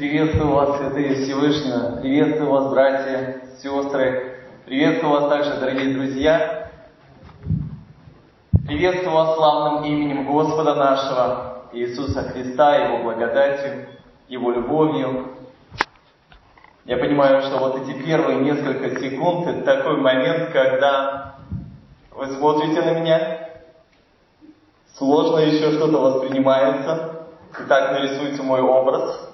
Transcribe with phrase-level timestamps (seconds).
[0.00, 2.00] Приветствую вас, святые Всевышнего.
[2.00, 4.46] Приветствую вас, братья, сестры.
[4.64, 6.70] Приветствую вас также, дорогие друзья.
[8.66, 13.88] Приветствую вас славным именем Господа нашего Иисуса Христа, Его благодатью,
[14.26, 15.34] Его любовью.
[16.86, 21.34] Я понимаю, что вот эти первые несколько секунд– это такой момент, когда
[22.12, 23.50] вы смотрите на меня,
[24.94, 29.26] сложно еще что-то воспринимается, и так нарисуйте мой образ–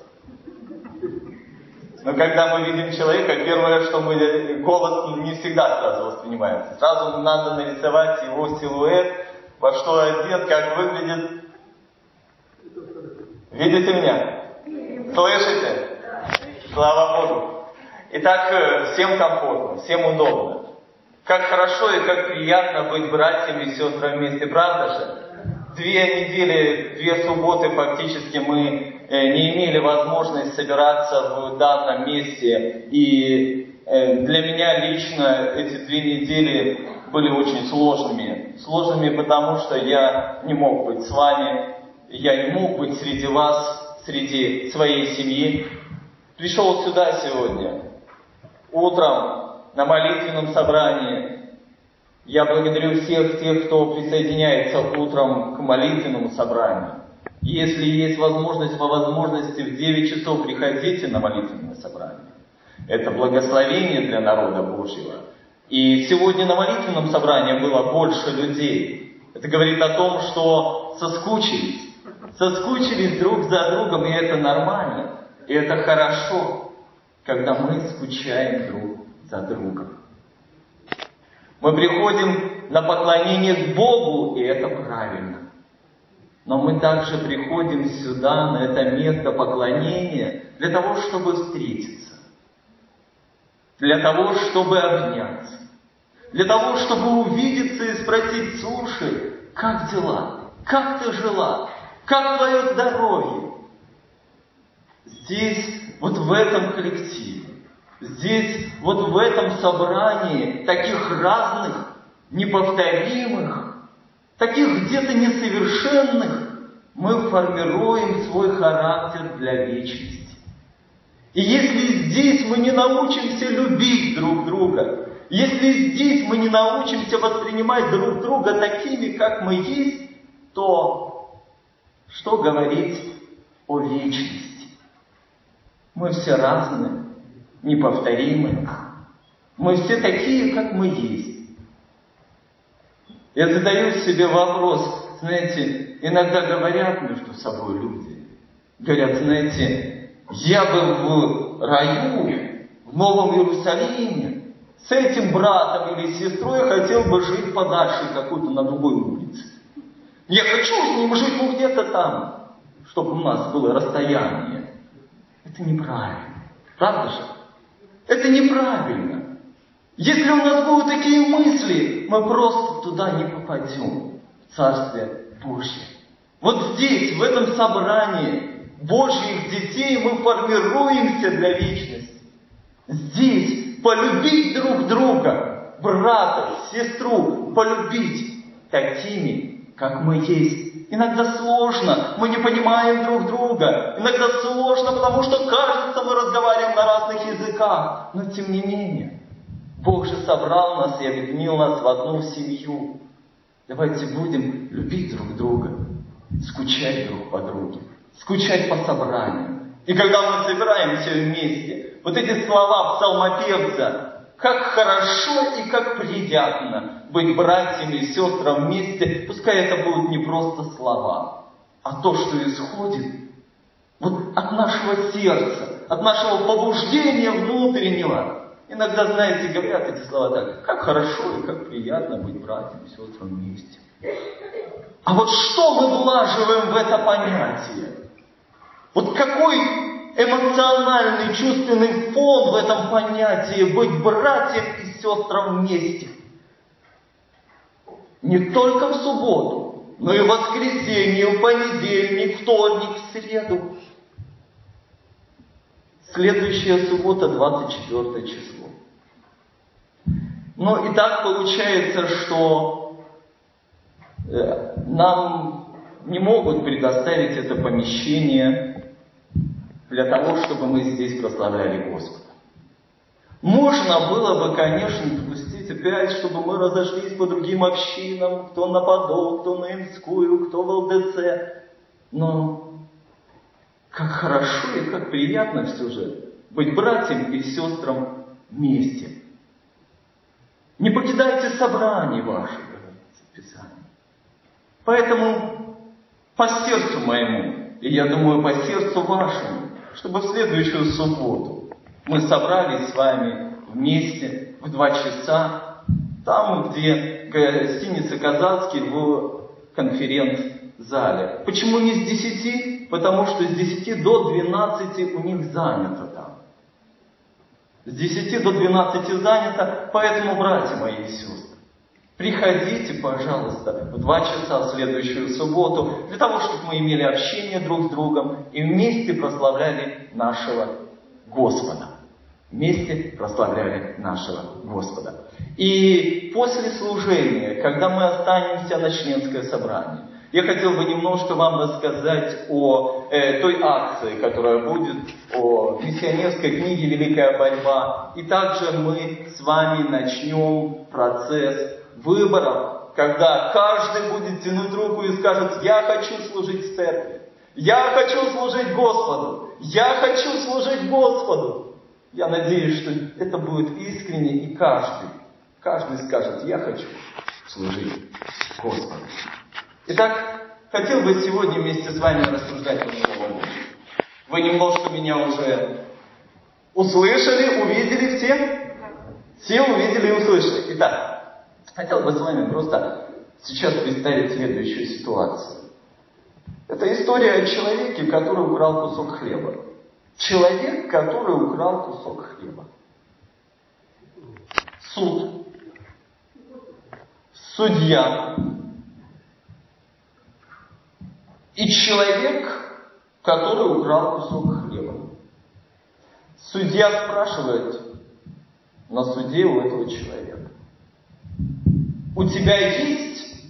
[2.07, 6.77] но когда мы видим человека, первое, что мы, голос не всегда сразу воспринимается.
[6.79, 9.27] Сразу надо нарисовать его силуэт,
[9.59, 11.31] во что одет, как выглядит.
[13.51, 15.15] Видите меня?
[15.15, 15.99] Слышите?
[16.73, 17.65] Слава Богу.
[18.13, 20.77] Итак, э, всем комфортно, всем удобно.
[21.25, 25.26] Как хорошо и как приятно быть братьями и сестрами вместе, правда же?
[25.77, 32.87] Две недели, две субботы фактически мы Э, не имели возможность собираться в данном месте.
[32.91, 38.57] И э, для меня лично эти две недели были очень сложными.
[38.59, 41.77] Сложными потому, что я не мог быть с вами,
[42.09, 45.69] я не мог быть среди вас, среди своей семьи.
[46.37, 47.83] Пришел сюда сегодня,
[48.73, 51.36] утром, на молитвенном собрании.
[52.27, 57.03] Я благодарю всех тех, кто присоединяется утром к молитвенному собранию.
[57.41, 62.33] Если есть возможность, по возможности в 9 часов приходите на молитвенное собрание.
[62.89, 65.15] Это благословение для народа Божьего.
[65.69, 69.23] И сегодня на молитвенном собрании было больше людей.
[69.33, 71.95] Это говорит о том, что соскучились.
[72.37, 75.21] Соскучились друг за другом, и это нормально.
[75.47, 76.73] И это хорошо,
[77.25, 80.06] когда мы скучаем друг за другом.
[81.61, 85.51] Мы приходим на поклонение к Богу, и это правильно.
[86.45, 92.15] Но мы также приходим сюда, на это место поклонения, для того, чтобы встретиться,
[93.79, 95.59] для того, чтобы обняться,
[96.33, 100.53] для того, чтобы увидеться и спросить, слушай, как дела?
[100.65, 101.71] Как ты жила?
[102.05, 103.55] Как твое здоровье?
[105.05, 107.46] Здесь, вот в этом коллективе,
[108.01, 111.95] здесь, вот в этом собрании таких разных,
[112.31, 113.77] неповторимых,
[114.39, 116.47] таких где-то несовершенных,
[116.95, 120.37] мы формируем свой характер для вечности.
[121.35, 127.91] И если здесь мы не научимся любить друг друга, если здесь мы не научимся воспринимать
[127.91, 130.11] друг друга такими, как мы есть,
[130.55, 131.43] то
[132.09, 132.99] что говорить
[133.67, 134.69] о вечности?
[135.95, 137.06] Мы все разные,
[137.67, 138.69] неповторимые.
[139.59, 141.51] Мы все такие, как мы есть.
[143.35, 148.25] Я задаю себе вопрос, знаете, иногда говорят между собой люди,
[148.79, 152.57] говорят, знаете, я бы в раю,
[152.87, 158.95] в Новом Иерусалиме, с этим братом или сестрой хотел бы жить подальше какой-то на другой
[158.95, 159.45] улице.
[160.29, 162.57] Я хочу с ним жить ну где-то там,
[162.91, 164.71] чтобы у нас было расстояние.
[165.45, 166.45] Это неправильно.
[166.79, 167.36] Правда же?
[168.07, 169.39] Это неправильно.
[169.97, 175.11] Если у нас будут такие мысли, мы просто туда не попадем, в Царствие
[175.43, 175.83] Божье.
[176.41, 182.21] Вот здесь, в этом собрании Божьих детей мы формируемся для вечности.
[182.89, 190.66] Здесь полюбить друг друга, брата, сестру, полюбить такими, как мы есть.
[190.89, 193.97] Иногда сложно, мы не понимаем друг друга.
[193.99, 198.11] Иногда сложно, потому что кажется, мы разговариваем на разных языках.
[198.15, 199.21] Но тем не менее,
[199.79, 203.01] Бог же собрал нас и объединил нас в одну семью.
[203.67, 205.71] Давайте будем любить друг друга,
[206.45, 207.81] скучать друг по другу,
[208.21, 209.75] скучать по собранию.
[209.87, 217.37] И когда мы собираемся вместе, вот эти слова псалмопевца, как хорошо и как приятно быть
[217.37, 221.47] братьями и сестрами вместе, пускай это будут не просто слова,
[221.83, 223.13] а то, что исходит
[224.01, 230.81] вот от нашего сердца, от нашего побуждения внутреннего, Иногда, знаете, говорят эти слова так, как
[230.81, 233.79] хорошо и как приятно быть братьями и сестрами вместе.
[235.05, 238.11] А вот что мы влаживаем в это понятие?
[238.93, 239.57] Вот какой
[240.17, 246.09] эмоциональный, чувственный фон в этом понятии быть братьям и сестрам вместе?
[248.23, 253.77] Не только в субботу, но и в воскресенье, в понедельник, вторник, в среду.
[256.13, 258.69] Следующая суббота, 24 число.
[260.57, 263.05] Ну и так получается, что
[264.29, 265.77] э, нам
[266.07, 268.95] не могут предоставить это помещение
[269.91, 272.26] для того, чтобы мы здесь прославляли Господа.
[273.47, 279.43] Можно было бы, конечно, допустить опять, чтобы мы разошлись по другим общинам, кто на Подол,
[279.43, 281.19] кто на Инскую, кто в ЛДЦ.
[282.11, 282.75] Но
[283.89, 289.23] как хорошо и как приятно все же быть братьям и сестрам вместе.
[290.81, 293.85] Не покидайте собрание ваше, говорится в Писании.
[294.85, 295.77] Поэтому
[296.35, 301.56] по сердцу моему, и я думаю, по сердцу вашему, чтобы в следующую субботу
[302.07, 305.83] мы собрались с вами вместе в два часа,
[306.25, 311.43] там, где гостиница Казацкий в конференц-зале.
[311.45, 312.87] Почему не с десяти?
[312.91, 316.39] Потому что с десяти до двенадцати у них занято там.
[317.85, 321.57] С десяти до двенадцати занято, поэтому, братья мои и сестры,
[322.17, 327.87] приходите, пожалуйста, в два часа в следующую субботу, для того, чтобы мы имели общение друг
[327.87, 330.69] с другом и вместе прославляли нашего
[331.27, 331.96] Господа.
[332.51, 335.27] Вместе прославляли нашего Господа.
[335.57, 340.03] И после служения, когда мы останемся на членское собрание,
[340.33, 344.97] я хотел бы немножко вам рассказать о э, той акции, которая будет,
[345.35, 348.13] о миссионерской книге «Великая борьба».
[348.17, 355.63] И также мы с вами начнем процесс выборов, когда каждый будет тянуть руку и скажет,
[355.63, 357.23] я хочу служить в церкви,
[357.55, 361.66] я хочу служить Господу, я хочу служить Господу.
[362.17, 362.93] Я надеюсь, что
[363.23, 365.11] это будет искренне, и каждый,
[365.61, 366.87] каждый скажет, я хочу
[367.47, 368.11] служить
[368.63, 369.03] Господу.
[369.89, 370.41] Итак,
[370.73, 373.63] хотел бы сегодня вместе с вами рассуждать о Слово Божье.
[374.31, 375.85] Вы немножко меня уже
[376.73, 378.77] услышали, увидели все?
[379.43, 380.75] Все увидели и услышали.
[380.75, 383.11] Итак, хотел бы с вами просто
[383.43, 385.71] сейчас представить следующую ситуацию.
[386.67, 389.67] Это история о человеке, который украл кусок хлеба.
[390.17, 392.65] Человек, который украл кусок хлеба.
[394.95, 395.47] Суд.
[397.33, 398.37] Судья.
[401.55, 402.49] И человек,
[403.23, 405.11] который украл кусок хлеба.
[406.39, 407.81] Судья спрашивает
[408.89, 410.51] на суде у этого человека.
[412.15, 413.45] У тебя есть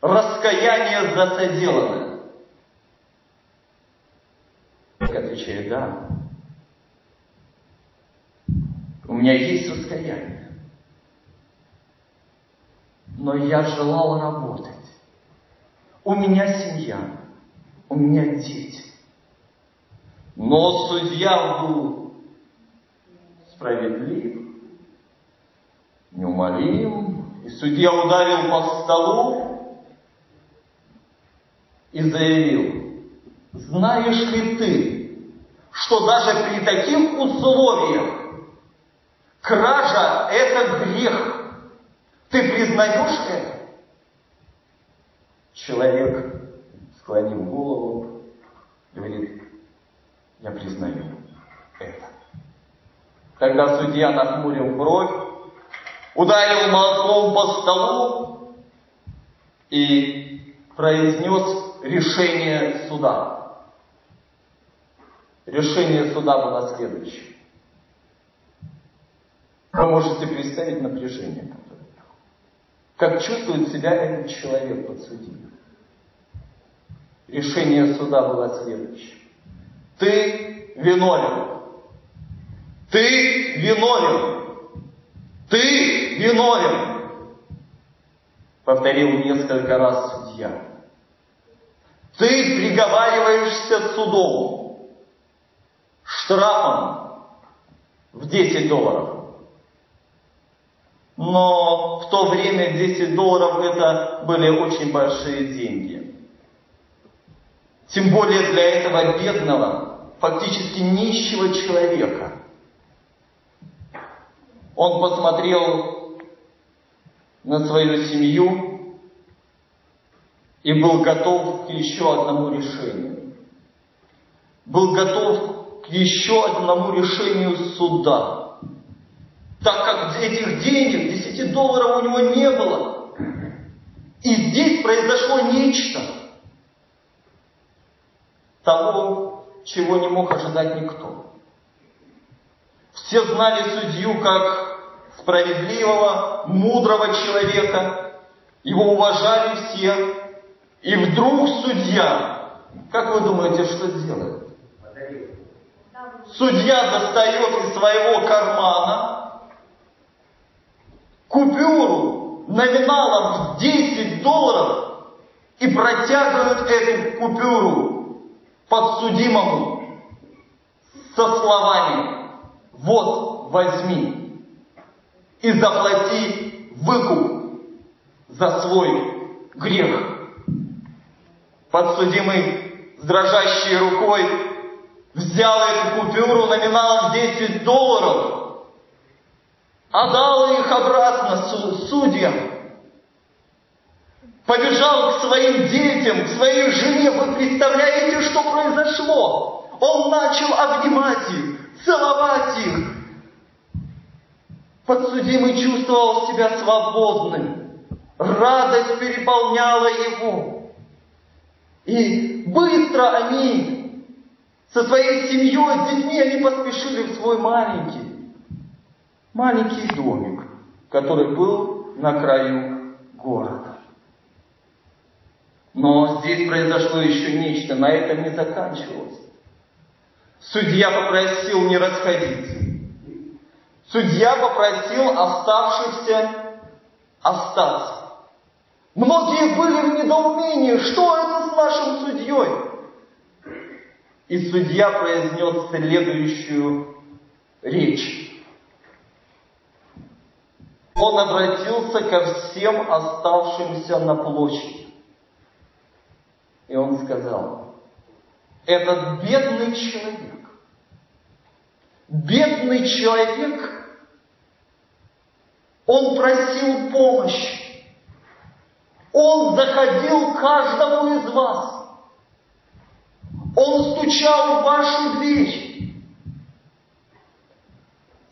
[0.00, 1.99] раскаяние за соделанное?
[5.30, 6.08] Отвечает, да.
[9.06, 10.48] У меня есть состояние.
[13.18, 14.74] Но я желал работать.
[16.04, 16.98] У меня семья.
[17.88, 18.84] У меня дети.
[20.36, 22.14] Но судья был
[23.52, 24.40] справедлив,
[26.12, 29.80] неумолим, и судья ударил по столу
[31.92, 33.04] и заявил,
[33.52, 34.99] знаешь ли ты,
[35.72, 38.20] что даже при таких условиях
[39.40, 41.36] кража– это грех.
[42.30, 43.60] Ты признаешь это?
[45.52, 46.34] Человек,
[46.98, 48.22] склонив голову,
[48.94, 49.42] говорит,
[50.40, 51.16] я признаю
[51.78, 52.06] это.
[53.38, 55.10] Тогда судья нахмурил бровь,
[56.14, 58.56] ударил молотком по столу
[59.70, 63.39] и произнес решение суда.
[65.50, 67.34] Решение суда было следующее.
[69.72, 71.52] Вы можете представить напряжение,
[72.96, 75.48] Как чувствует себя этот человек под судьей.
[77.26, 79.16] Решение суда было следующее.
[79.98, 81.62] Ты виновен.
[82.92, 84.56] Ты виновен.
[85.48, 87.30] Ты виновен.
[88.64, 90.62] Повторил несколько раз судья.
[92.18, 94.69] Ты приговариваешься судом
[96.30, 97.24] штрафом
[98.12, 99.16] в 10 долларов.
[101.16, 106.14] Но в то время 10 долларов это были очень большие деньги.
[107.88, 112.32] Тем более для этого бедного, фактически нищего человека.
[114.76, 116.20] Он посмотрел
[117.42, 118.96] на свою семью
[120.62, 123.34] и был готов к еще одному решению.
[124.64, 125.59] Был готов
[125.90, 128.58] еще одному решению суда.
[129.62, 133.10] Так как этих денег, 10 долларов у него не было.
[134.22, 136.00] И здесь произошло нечто.
[138.62, 141.32] Того, чего не мог ожидать никто.
[142.92, 144.80] Все знали судью как
[145.18, 148.12] справедливого, мудрого человека.
[148.62, 150.14] Его уважали все.
[150.82, 154.49] И вдруг судья, как вы думаете, что сделает?
[156.34, 159.42] Судья достает из своего кармана
[161.28, 165.04] купюру номиналом в 10 долларов
[165.58, 168.22] и протягивает эту купюру
[168.68, 170.00] подсудимому
[171.16, 172.30] со словами
[172.72, 174.42] «Вот, возьми
[175.42, 177.60] и заплати выкуп
[178.28, 180.18] за свой грех».
[181.70, 184.49] Подсудимый с дрожащей рукой
[185.14, 188.60] взял эту купюру номиналом 10 долларов,
[189.90, 191.48] отдал их обратно
[191.88, 192.34] судьям,
[194.46, 197.10] побежал к своим детям, к своей жене.
[197.10, 199.68] Вы представляете, что произошло?
[199.80, 202.96] Он начал обнимать их, целовать их.
[204.86, 207.80] Подсудимый чувствовал себя свободным.
[208.18, 210.72] Радость переполняла его.
[211.86, 213.79] И быстро они
[214.72, 218.34] со своей семьей, с детьми, они поспешили в свой маленький,
[219.34, 220.44] маленький домик,
[220.90, 223.78] который был на краю города.
[225.74, 229.18] Но здесь произошло еще нечто, на этом не заканчивалось.
[230.40, 232.56] Судья попросил не расходиться.
[233.88, 236.30] Судья попросил оставшихся
[237.22, 237.94] остаться.
[238.94, 242.69] Многие были в недоумении, что это с нашим судьей?
[244.30, 247.02] И судья произнес следующую
[247.62, 248.40] речь.
[250.94, 254.86] Он обратился ко всем оставшимся на площади.
[256.68, 257.74] И он сказал,
[258.66, 260.48] этот бедный человек,
[262.06, 263.84] бедный человек,
[265.86, 267.84] он просил помощи.
[269.12, 271.79] Он заходил каждому из вас.
[273.62, 275.92] Он стучал в вашу дверь.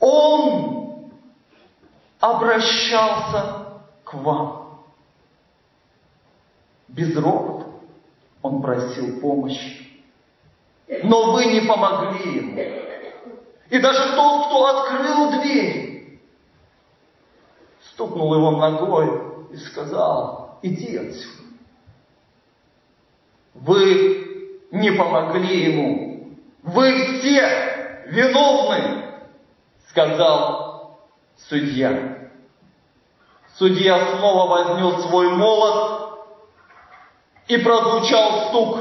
[0.00, 1.10] Он
[2.18, 4.80] обращался к вам.
[6.88, 7.66] Без робота
[8.40, 10.02] он просил помощи.
[11.02, 12.58] Но вы не помогли ему.
[13.68, 16.22] И даже тот, кто открыл дверь,
[17.92, 21.42] стукнул его ногой и сказал, иди отсюда.
[23.52, 24.27] Вы
[24.70, 26.34] не помогли ему.
[26.62, 29.04] Вы все виновны,
[29.88, 31.00] сказал
[31.48, 32.28] судья.
[33.56, 36.28] Судья снова вознес свой молот
[37.48, 38.78] и прозвучал стук.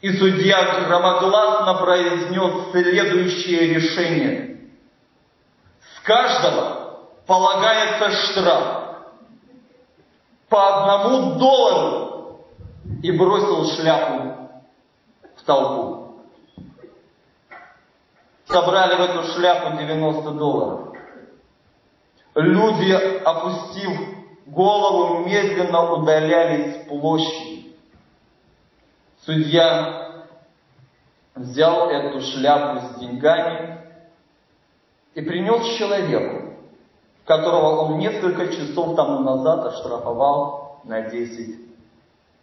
[0.00, 4.70] И судья громогласно произнес следующее решение.
[5.94, 8.80] С каждого полагается штраф
[10.48, 12.09] по одному доллару
[13.02, 14.50] и бросил шляпу
[15.36, 16.24] в толпу.
[18.46, 20.96] Собрали в эту шляпу 90 долларов.
[22.34, 22.92] Люди,
[23.24, 23.90] опустив
[24.46, 27.76] голову, медленно удалялись с площади.
[29.24, 30.24] Судья
[31.34, 33.80] взял эту шляпу с деньгами
[35.14, 36.54] и принес человеку,
[37.24, 41.69] которого он несколько часов тому назад оштрафовал на 10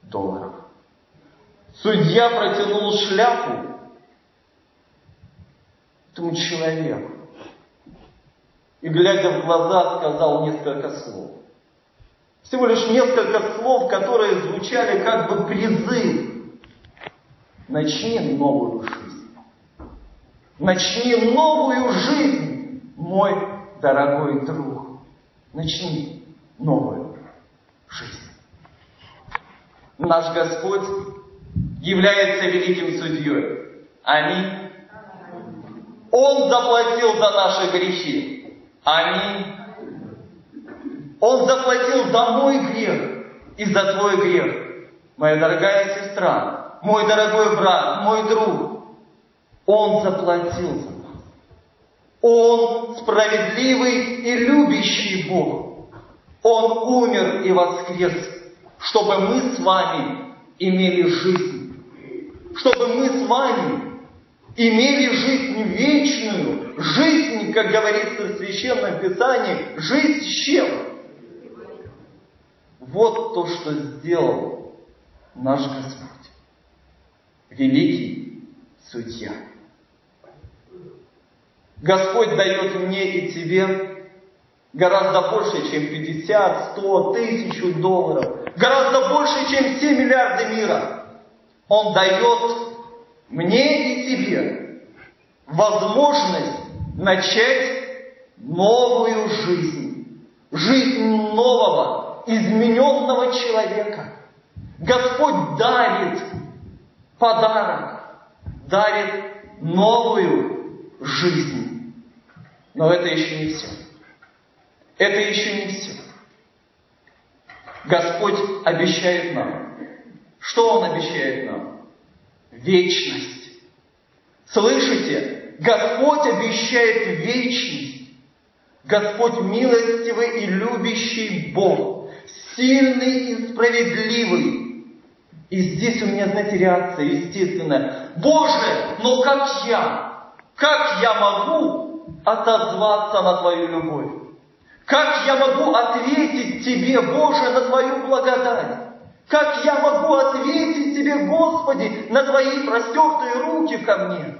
[0.10, 0.54] долларов.
[1.76, 3.78] Судья протянул шляпу
[6.12, 7.12] этому человеку
[8.82, 11.32] и, глядя в глаза, сказал несколько слов.
[12.44, 16.38] Всего лишь несколько слов, которые звучали как бы призыв
[17.68, 19.36] Начни новую жизнь.
[20.58, 23.34] Начни новую жизнь, мой
[23.82, 25.02] дорогой друг.
[25.52, 26.24] Начни
[26.58, 27.18] новую
[27.90, 28.26] жизнь.
[29.98, 30.88] Наш Господь
[31.82, 33.88] является великим судьей.
[34.04, 34.72] Аминь.
[36.12, 38.60] Он заплатил за наши грехи.
[38.84, 39.46] Аминь.
[41.20, 43.25] Он заплатил за мой грех
[43.58, 44.68] и за твой грех.
[45.18, 48.84] Моя дорогая сестра, мой дорогой брат, мой друг,
[49.66, 51.24] Он заплатил за нас.
[52.22, 55.89] Он справедливый и любящий Бог.
[56.44, 58.37] Он умер и воскрес,
[58.79, 61.84] чтобы мы с вами имели жизнь.
[62.55, 64.00] Чтобы мы с вами
[64.55, 70.67] имели жизнь вечную, жизнь, как говорится в Священном Писании, жизнь с чем?
[72.79, 74.75] Вот то, что сделал
[75.36, 76.07] наш Господь
[77.50, 78.43] великий
[78.89, 79.31] судья.
[81.77, 84.07] Господь дает мне и тебе
[84.74, 91.06] гораздо больше, чем 50, 100, тысячу долларов, гораздо больше, чем все миллиарды мира.
[91.68, 92.58] Он дает
[93.30, 94.82] мне и тебе
[95.46, 96.58] возможность
[96.96, 97.84] начать
[98.38, 100.28] новую жизнь.
[100.52, 104.14] Жизнь нового, измененного человека.
[104.80, 106.22] Господь дарит
[107.20, 108.02] подарок,
[108.68, 111.94] дарит новую жизнь.
[112.74, 113.68] Но это еще не все.
[114.98, 116.07] Это еще не все.
[117.88, 119.77] Господь обещает нам.
[120.39, 121.88] Что Он обещает нам?
[122.51, 123.51] Вечность.
[124.48, 125.56] Слышите?
[125.60, 128.10] Господь обещает вечность.
[128.84, 132.10] Господь милостивый и любящий Бог,
[132.56, 134.86] сильный и справедливый.
[135.50, 138.10] И здесь у меня, знаете, реакция естественная.
[138.17, 144.26] Боже, но как я, как я могу отозваться на Твою любовь?
[144.88, 148.77] Как я могу ответить Тебе, Боже, на Твою благодать?
[149.27, 154.38] Как я могу ответить Тебе, Господи, на Твои простертые руки ко мне?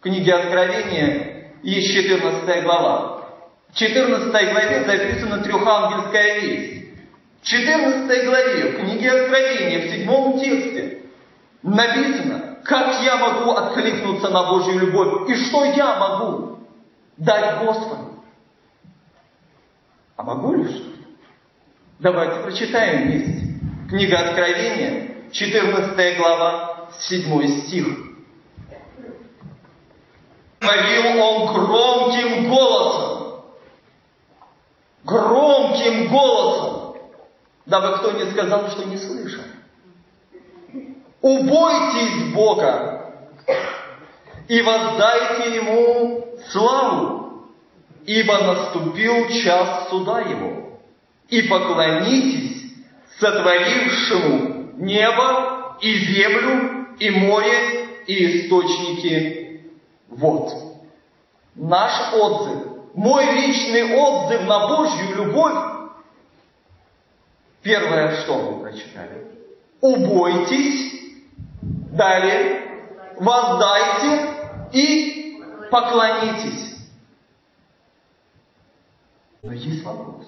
[0.00, 3.28] В книге Откровения есть 14 глава.
[3.72, 6.88] В 14 главе записана трехангельская весть.
[7.40, 11.02] В 14 главе, в книге Откровения, в седьмом тексте,
[11.62, 16.58] написано, как я могу откликнуться на Божью любовь и что я могу
[17.18, 18.13] дать Господу.
[20.16, 20.84] А могу ли что?
[21.98, 23.58] Давайте прочитаем вместе.
[23.88, 27.86] Книга Откровения, 14 глава, 7 стих.
[30.60, 33.44] Говорил он громким голосом.
[35.04, 36.96] Громким голосом.
[37.66, 39.42] Дабы кто не сказал, что не слышал.
[41.20, 42.94] Убойтесь Бога
[44.48, 47.23] и воздайте Ему славу,
[48.06, 50.80] ибо наступил час суда Его.
[51.28, 52.72] И поклонитесь
[53.18, 59.62] сотворившему небо и землю, и море, и источники
[60.08, 60.52] вод.
[61.54, 62.62] Наш отзыв,
[62.94, 65.88] мой личный отзыв на Божью любовь,
[67.62, 69.26] первое, что мы прочитали,
[69.80, 70.92] убойтесь,
[71.62, 72.62] далее,
[73.16, 74.34] воздайте
[74.72, 76.73] и поклонитесь.
[79.44, 80.26] Но есть вопрос.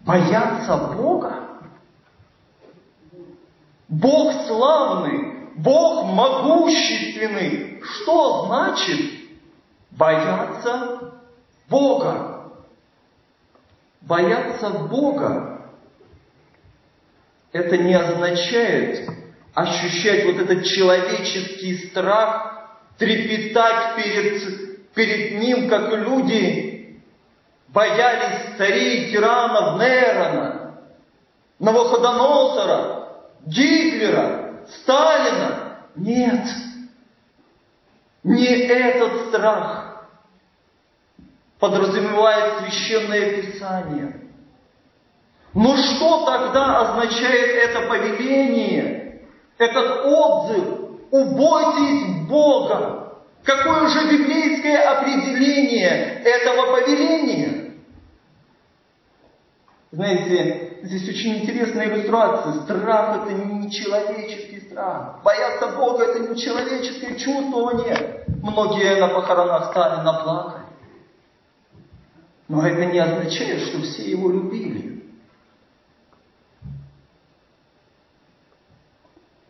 [0.00, 1.48] Бояться Бога?
[3.88, 7.80] Бог славный, Бог могущественный.
[7.82, 9.12] Что значит
[9.90, 11.14] бояться
[11.70, 12.52] Бога?
[14.02, 15.70] Бояться Бога–
[17.52, 19.08] это не означает
[19.54, 26.71] ощущать вот этот человеческий страх, трепетать перед, перед Ним, как люди
[27.72, 30.74] боялись царей, тиранов Нерона,
[31.58, 33.08] Новоходоносора,
[33.46, 35.78] Гитлера, Сталина.
[35.96, 36.46] Нет,
[38.24, 40.06] не этот страх
[41.58, 44.20] подразумевает священное писание.
[45.54, 49.22] Но что тогда означает это повеление,
[49.58, 50.64] этот отзыв?
[51.10, 53.02] Убойтесь Бога.
[53.44, 57.61] Какое же библейское определение этого повеления?
[59.92, 62.62] Знаете, здесь очень интересная иллюстрация.
[62.62, 65.22] Страх– это не человеческий страх.
[65.22, 68.24] Бояться Бога– это не человеческое чувствование.
[68.42, 70.64] Многие на похоронах стали наплакали.
[72.48, 75.04] Но это не означает, что все его любили.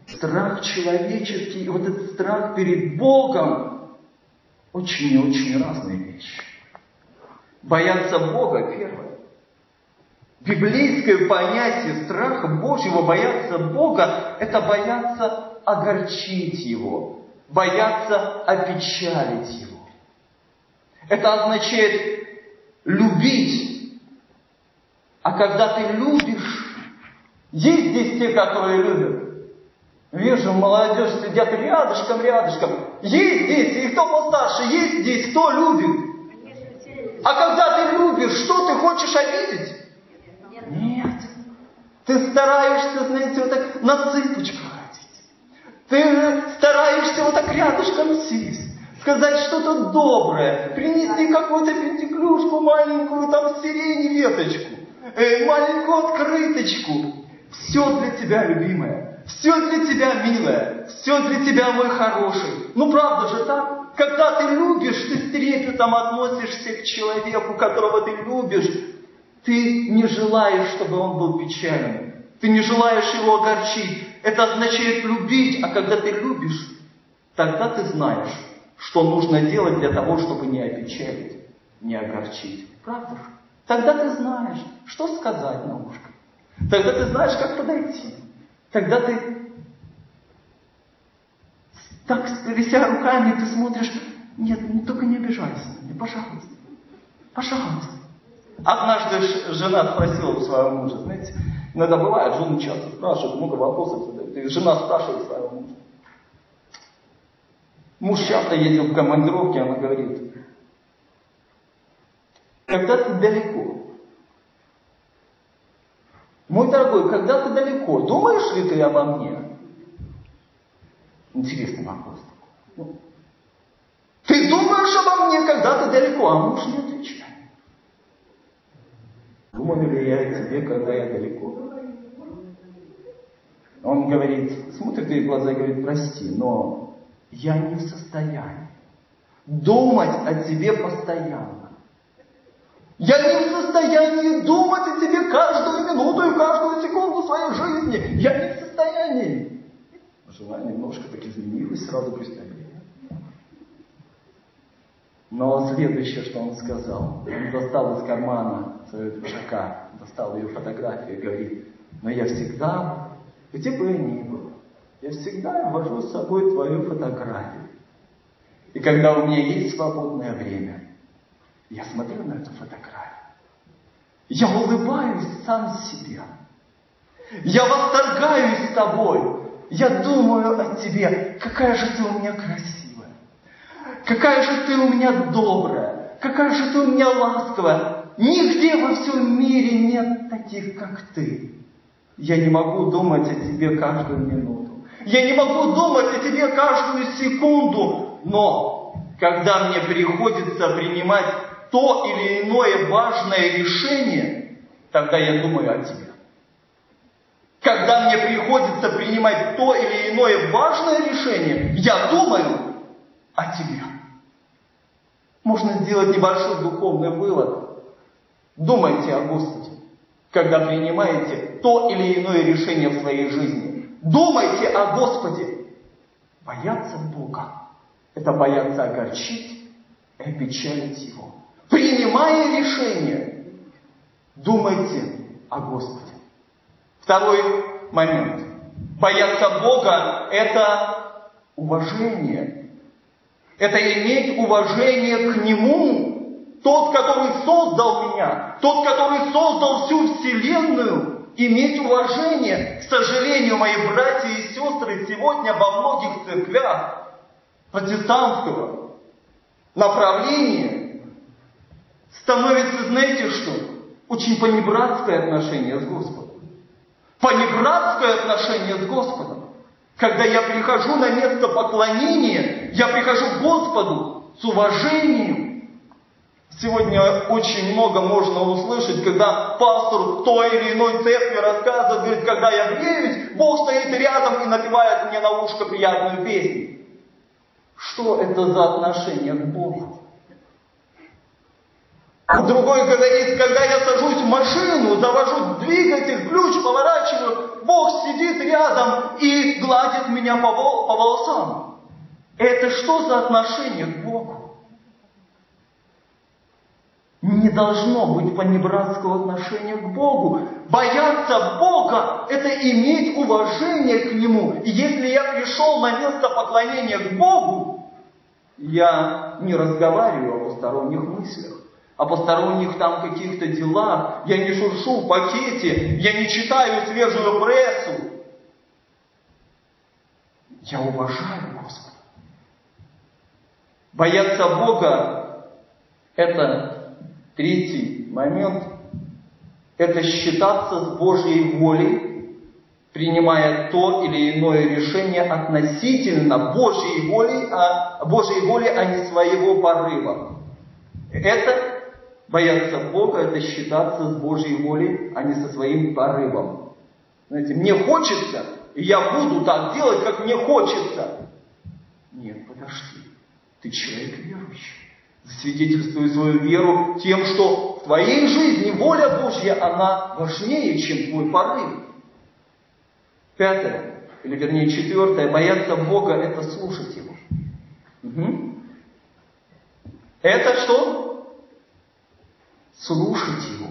[0.09, 3.96] Страх человеческий, вот этот страх перед Богом
[4.72, 6.42] очень и очень разные вещи.
[7.62, 9.12] Бояться Бога– первое.
[10.44, 19.87] Библейское понятие страха Божьего, бояться Бога, это бояться огорчить Его, бояться опечалить Его.
[21.09, 22.26] Это означает
[22.85, 24.00] любить.
[25.22, 26.76] А когда ты любишь,
[27.52, 29.22] есть здесь те, которые любят.
[30.11, 32.70] Вижу, молодежь сидят рядышком, рядышком.
[33.02, 36.00] Есть здесь, и кто постарше, есть здесь, кто любит.
[37.22, 39.82] А когда ты любишь, что ты хочешь обидеть?
[42.07, 45.23] Ты стараешься, знаете, вот так на цыпочках ходить.
[45.88, 54.15] Ты стараешься вот так рядышком сесть, сказать что-то доброе, принести какую-то пентеклюшку маленькую, там сирени
[54.15, 54.75] веточку,
[55.15, 57.27] э, маленькую открыточку.
[57.53, 59.23] Все для тебя, любимая.
[59.27, 60.88] Все для тебя, милая.
[60.88, 62.73] Все для тебя, мой хороший.
[62.75, 63.95] Ну, правда же так?
[63.95, 68.91] Когда ты любишь, ты с трепетом относишься к человеку, которого ты любишь,
[69.44, 72.12] ты не желаешь, чтобы он был печальным.
[72.40, 74.09] Ты не желаешь его огорчить.
[74.22, 75.62] Это означает любить.
[75.62, 76.70] А когда ты любишь,
[77.35, 78.33] тогда ты знаешь,
[78.76, 81.37] что нужно делать для того, чтобы не опечалить,
[81.81, 82.68] не огорчить.
[82.85, 83.22] Правда же?
[83.66, 86.11] Тогда ты знаешь, что сказать на ушко.
[86.70, 88.14] Тогда ты знаешь, как подойти.
[88.70, 89.42] Тогда ты
[92.07, 93.92] так, вися руками, ты смотришь,
[94.37, 96.48] нет, ну, только не обижайся на меня, пожалуйста.
[97.33, 98.02] Пожалуйста.
[98.65, 101.35] Однажды жена спросила у своего мужа, знаете,
[101.75, 105.75] иногда бывает, жены часто спрашивают, много вопросов задают, и жена спрашивает своего мужа.
[107.99, 110.35] Муж часто ездил в командировке, она говорит,
[112.67, 113.83] когда ты далеко,
[116.49, 119.57] мой дорогой, когда ты далеко, думаешь ли ты обо мне?
[121.35, 122.21] Интересный вопрос.
[122.77, 122.97] Ну,
[124.27, 127.22] ты думаешь обо мне, когда ты далеко, а муж не отвечает.
[129.62, 131.55] Думаю ли я о тебе, когда я далеко?
[133.85, 136.98] Он говорит, смотрит ей в глаза и говорит, прости, но
[137.31, 138.68] я не в состоянии
[139.46, 141.70] думать о тебе постоянно.
[142.98, 148.20] Я не в состоянии думать о тебе каждую минуту и каждую секунду своей жизни.
[148.20, 149.64] Я не в состоянии.
[150.29, 152.25] Жена немножко так изменилась сразу при
[155.33, 161.23] но следующее, что он сказал, он достал из кармана своего пиджака, достал ее фотографию и
[161.23, 161.68] говорит,
[162.03, 163.09] но я всегда,
[163.51, 164.53] где бы я ни был,
[165.01, 167.66] я всегда вожу с собой твою фотографию.
[168.75, 170.90] И когда у меня есть свободное время,
[171.71, 173.33] я смотрю на эту фотографию.
[174.29, 176.21] Я улыбаюсь сам себе.
[177.42, 179.47] Я восторгаюсь тобой.
[179.71, 181.38] Я думаю о тебе.
[181.40, 182.82] Какая же ты у меня красивая
[184.07, 188.03] какая же ты у меня добрая, какая же ты у меня ласковая.
[188.17, 191.55] Нигде во всем мире нет таких, как ты.
[192.19, 194.87] Я не могу думать о тебе каждую минуту.
[195.05, 198.21] Я не могу думать о тебе каждую секунду.
[198.25, 201.25] Но когда мне приходится принимать
[201.71, 204.59] то или иное важное решение,
[204.91, 206.12] тогда я думаю о тебе.
[207.62, 212.75] Когда мне приходится принимать то или иное важное решение, я думаю
[213.35, 213.81] о тебе.
[215.44, 217.85] Можно сделать небольшой духовный вывод.
[218.57, 219.70] Думайте о Господе,
[220.31, 223.88] когда принимаете то или иное решение в своей жизни.
[224.02, 225.66] Думайте о Господе.
[226.44, 227.52] Бояться Бога–
[228.14, 229.70] это бояться огорчить
[230.18, 231.35] и опечалить Его.
[231.68, 233.46] Принимая решение,
[234.37, 236.12] думайте о Господе.
[237.00, 238.42] Второй момент.
[239.00, 241.12] Бояться Бога– это
[241.57, 242.62] уважение
[243.62, 246.59] это иметь уважение к Нему.
[246.64, 252.81] Тот, который создал меня, тот, который создал всю Вселенную, иметь уважение.
[252.81, 257.12] К сожалению, мои братья и сестры, сегодня во многих церквях
[257.70, 258.96] протестантского
[259.77, 261.03] направления
[262.22, 263.53] становится, знаете что,
[264.09, 266.42] очень понебратское отношение с Господом.
[267.20, 269.41] Понебратское отношение с Господом.
[270.03, 275.79] Когда я прихожу на место поклонения, я прихожу к Господу с уважением.
[276.61, 282.73] Сегодня очень много можно услышать, когда пастор той или иной церкви рассказывает, говорит, когда я
[282.73, 286.81] греюсь, Бог стоит рядом и напевает мне на ушко приятную песню.
[287.77, 289.91] Что это за отношение к Богу?
[292.40, 299.61] Другой говорит, когда я сажусь в машину, завожу двигатель, ключ поворачиваю, Бог сидит рядом и
[299.61, 301.81] гладит меня по, по волосам.
[302.38, 304.57] Это что за отношение к Богу?
[307.21, 310.49] Не должно быть понебратского отношения к Богу.
[310.71, 314.55] Бояться Бога– это иметь уважение к Нему.
[314.64, 317.90] И если я пришел на место поклонения к Богу,
[318.57, 321.62] я не разговариваю о посторонних мыслях
[321.96, 328.12] о посторонних там каких-то делах, я не шуршу в пакете, я не читаю свежую прессу.
[330.62, 331.96] Я уважаю Господа.
[333.92, 335.48] Бояться Бога–
[336.16, 336.96] это
[337.37, 338.64] третий момент.
[339.76, 342.38] Это считаться с Божьей волей,
[342.92, 350.38] принимая то или иное решение относительно Божьей воли, а, Божьей воли, а не своего порыва.
[351.12, 351.72] Это
[352.33, 356.73] Бояться Бога– это считаться с Божьей волей, а не со своим порывом.
[357.29, 361.29] Знаете, мне хочется, и я буду так делать, как мне хочется.
[362.11, 363.03] Нет, подожди.
[363.61, 364.88] Ты человек верующий.
[365.25, 371.81] Засвидетельствуй свою веру тем, что в твоей жизни воля Божья, она важнее, чем твой порыв.
[373.37, 377.14] Пятое, или вернее четвертое, бояться Бога– это слушать Его.
[378.03, 378.55] Угу.
[380.23, 381.02] Это что?
[382.83, 383.68] Слушать Его.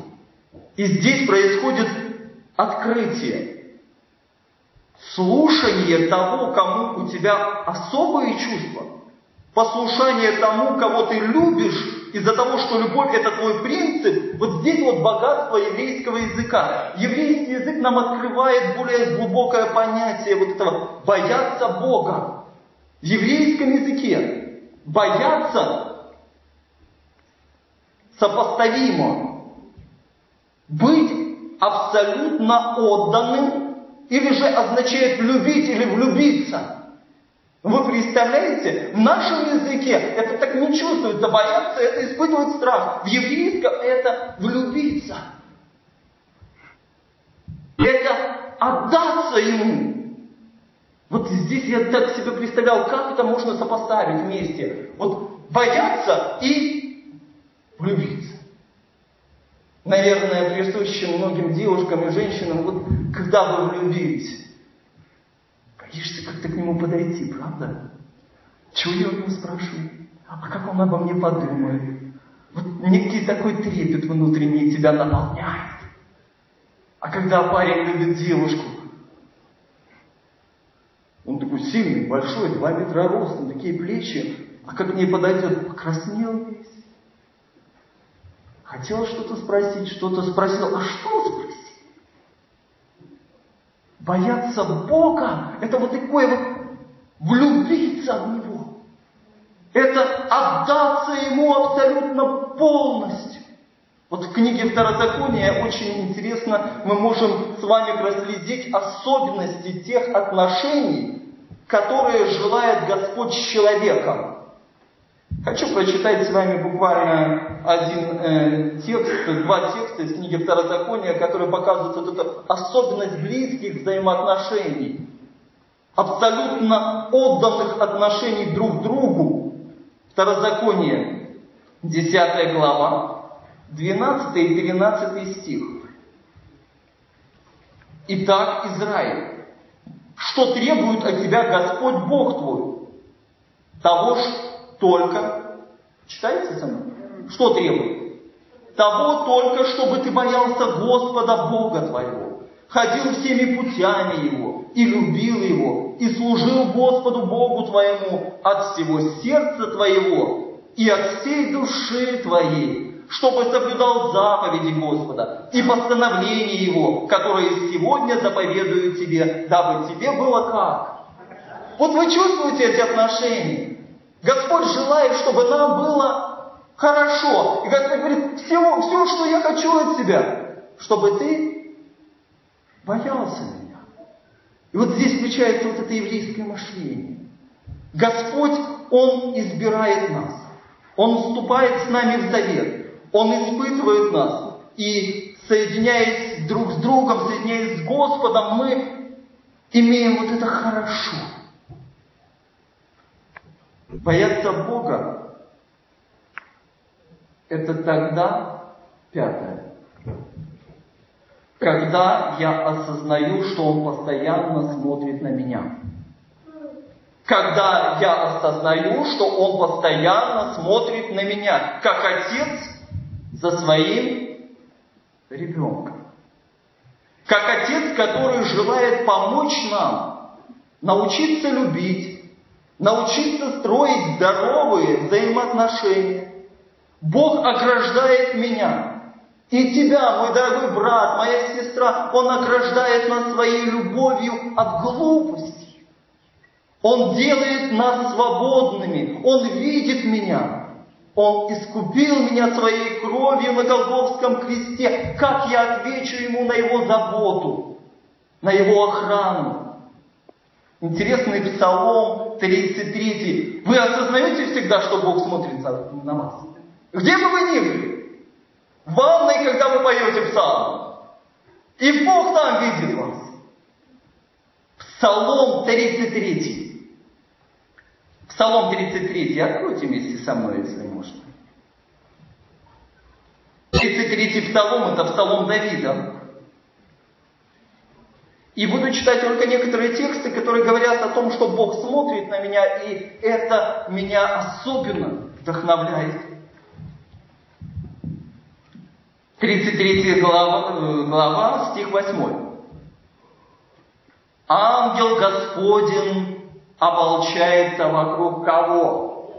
[0.78, 1.88] И здесь происходит
[2.56, 3.78] открытие.
[5.13, 9.02] Слушание того, кому у тебя особые чувства.
[9.54, 15.02] Послушание тому, кого ты любишь, из-за того, что любовь это твой принцип, вот здесь вот
[15.02, 16.93] богатство еврейского языка.
[16.97, 22.45] Еврейский язык нам открывает более глубокое понятие вот этого бояться Бога.
[23.02, 25.90] В еврейском языке бояться
[28.21, 29.55] сопоставимо
[30.67, 31.12] быть
[31.60, 33.77] абсолютно отданным
[34.10, 36.77] или же означает любить или влюбиться.
[37.63, 43.03] Вы представляете, в нашем языке это так не чувствуется, бояться это испытывать страх.
[43.03, 45.17] В еврейском это влюбиться.
[47.77, 50.15] Это отдаться ему.
[51.10, 54.91] Вот здесь я так себе представлял, как это можно сопоставить вместе.
[54.97, 56.81] Вот бояться и
[57.82, 58.36] влюбиться.
[59.84, 64.41] Наверное, присуще многим девушкам и женщинам, вот когда вы влюбились,
[65.91, 67.91] Боишься как-то к нему подойти, правда?
[68.74, 70.08] Чего я у него спрашиваю?
[70.28, 72.13] А как он обо мне подумает?
[72.54, 75.82] Вот некий такой трепет внутренний тебя наполняет.
[77.00, 78.63] А когда парень любит девушку,
[81.26, 86.46] он такой сильный, большой, два метра ростом, такие плечи, а как к ней подойдет, покраснел
[86.46, 86.70] весь.
[88.71, 91.84] Хотел что-то спросить, что-то спросил, а что спросить?
[93.99, 96.39] Бояться Бога– это вот такое вот
[97.19, 98.77] влюбиться в Него.
[99.73, 102.25] Это отдаться Ему абсолютно
[102.57, 103.41] полностью.
[104.10, 111.36] Вот в книге Второзакония очень интересно мы можем с вами проследить особенности тех отношений,
[111.67, 114.40] которые желает Господь с человеком.
[115.43, 121.97] Хочу прочитать с вами буквально один э, текст, два текста из книги Второзакония, которые показывают
[121.97, 125.10] вот эту особенность близких взаимоотношений,
[125.95, 129.56] абсолютно отданных отношений друг другу.
[130.12, 131.38] Второзаконие,
[131.82, 133.32] 10 глава,
[133.69, 135.63] 12 и 13 стих.
[138.08, 139.45] Итак, Израиль,
[140.17, 142.71] что требует от тебя Господь Бог твой?
[143.82, 144.51] Того ж
[144.82, 145.60] только,
[146.08, 146.94] читайте со мной,
[147.30, 148.02] что требует?
[148.76, 155.96] Того только, чтобы ты боялся Господа Бога твоего, ходил всеми путями Его, и любил Его,
[156.00, 163.44] и служил Господу Богу твоему от всего сердца твоего и от всей души твоей, чтобы
[163.52, 171.02] соблюдал заповеди Господа и постановления Его, которые сегодня заповедую тебе, дабы тебе было как?
[171.78, 173.70] Вот вы чувствуете эти отношения?
[174.23, 177.63] Господь желает, чтобы нам было хорошо.
[177.65, 181.75] И Господь говорит, все, все, что я хочу от тебя, чтобы ты
[182.84, 183.79] боялся меня.
[184.71, 187.19] И вот здесь включается вот это еврейское мышление.
[187.93, 188.57] Господь,
[188.89, 190.34] Он избирает нас.
[190.95, 192.95] Он вступает с нами в завет.
[193.12, 194.55] Он испытывает нас.
[194.77, 199.17] И соединяясь друг с другом, соединяясь с Господом, мы
[199.71, 201.17] имеем вот это хорошо.
[203.91, 205.36] Бояться Бога–
[207.49, 208.63] это тогда,
[209.12, 209.73] пятое,
[211.60, 215.77] когда я осознаю, что Он постоянно смотрит на меня.
[217.25, 222.60] Когда я осознаю, что Он постоянно смотрит на меня, как отец
[223.34, 224.47] за своим
[225.30, 226.08] ребенком.
[227.25, 230.38] Как отец, который желает помочь нам
[230.82, 232.20] научиться любить,
[232.82, 236.34] научиться строить здоровые взаимоотношения.
[237.00, 239.04] Бог ограждает меня.
[239.52, 245.86] И тебя, мой дорогой брат, моя сестра, Он ограждает нас своей любовью от глупости.
[246.82, 249.22] Он делает нас свободными.
[249.24, 250.70] Он видит меня.
[251.13, 255.15] Он искупил меня своей кровью на Голговском кресте.
[255.20, 257.78] Как я отвечу Ему на Его заботу,
[258.41, 259.61] на Его охрану?
[260.82, 263.62] Интересный псалом 33.
[263.63, 266.41] Вы осознаете всегда, что Бог смотрит на вас?
[266.91, 268.26] Где бы вы ни были?
[268.86, 270.96] В ванной, когда вы поете псалом.
[271.78, 273.15] И Бог там видит вас.
[274.78, 276.89] Псалом 33.
[278.30, 279.39] Псалом 33.
[279.39, 281.22] Откройте вместе со мной, если можно.
[283.70, 286.20] 33 псалом– это псалом Давида.
[288.56, 292.66] И буду читать только некоторые тексты, которые говорят о том, что Бог смотрит на меня,
[292.84, 296.22] и это меня особенно вдохновляет.
[299.40, 302.52] 33 глава, э, глава стих 8.
[304.48, 309.34] Ангел Господень ополчается вокруг кого?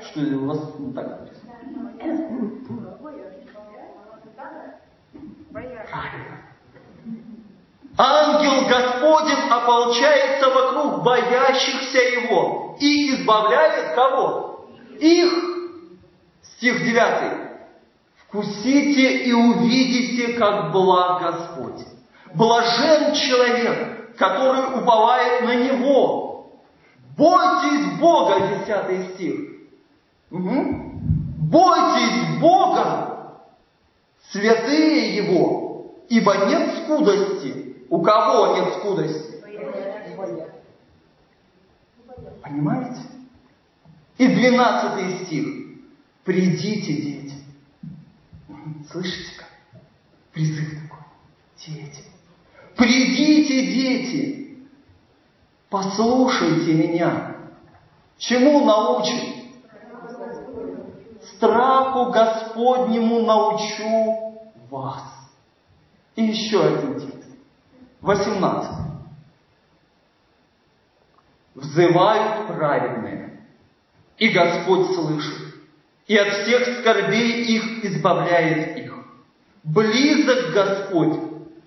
[0.00, 1.32] Что у вас не так написано?
[7.96, 14.66] Ангел Господень ополчается вокруг боящихся Его и избавляет кого?
[14.98, 15.32] Их.
[16.42, 17.52] Стих 9.
[18.16, 21.86] Вкусите и увидите, как благ Господь.
[22.34, 26.62] Блажен человек, который уповает на Него.
[27.16, 29.34] Бойтесь Бога, 10 стих.
[30.30, 30.92] Угу.
[31.50, 33.36] Бойтесь Бога,
[34.30, 37.61] святые Его, ибо нет скудости.
[37.92, 39.44] У кого нет скудости?
[42.42, 43.02] Понимаете?
[44.16, 45.46] И 12 стих.
[46.24, 47.34] Придите, дети.
[48.90, 49.48] Слышите как?
[50.32, 51.04] Призыв такой.
[51.66, 52.02] Дети.
[52.78, 54.58] Придите, дети.
[55.68, 57.36] Послушайте меня.
[58.16, 59.52] Чему научим?
[61.36, 65.02] Страху Господнему научу вас.
[66.16, 67.21] И еще один текст.
[68.02, 68.70] 18.
[71.54, 73.40] Взывают праведные,
[74.18, 75.52] и Господь слышит
[76.06, 78.92] и от всех скорбей их избавляет их.
[79.62, 81.18] Близок Господь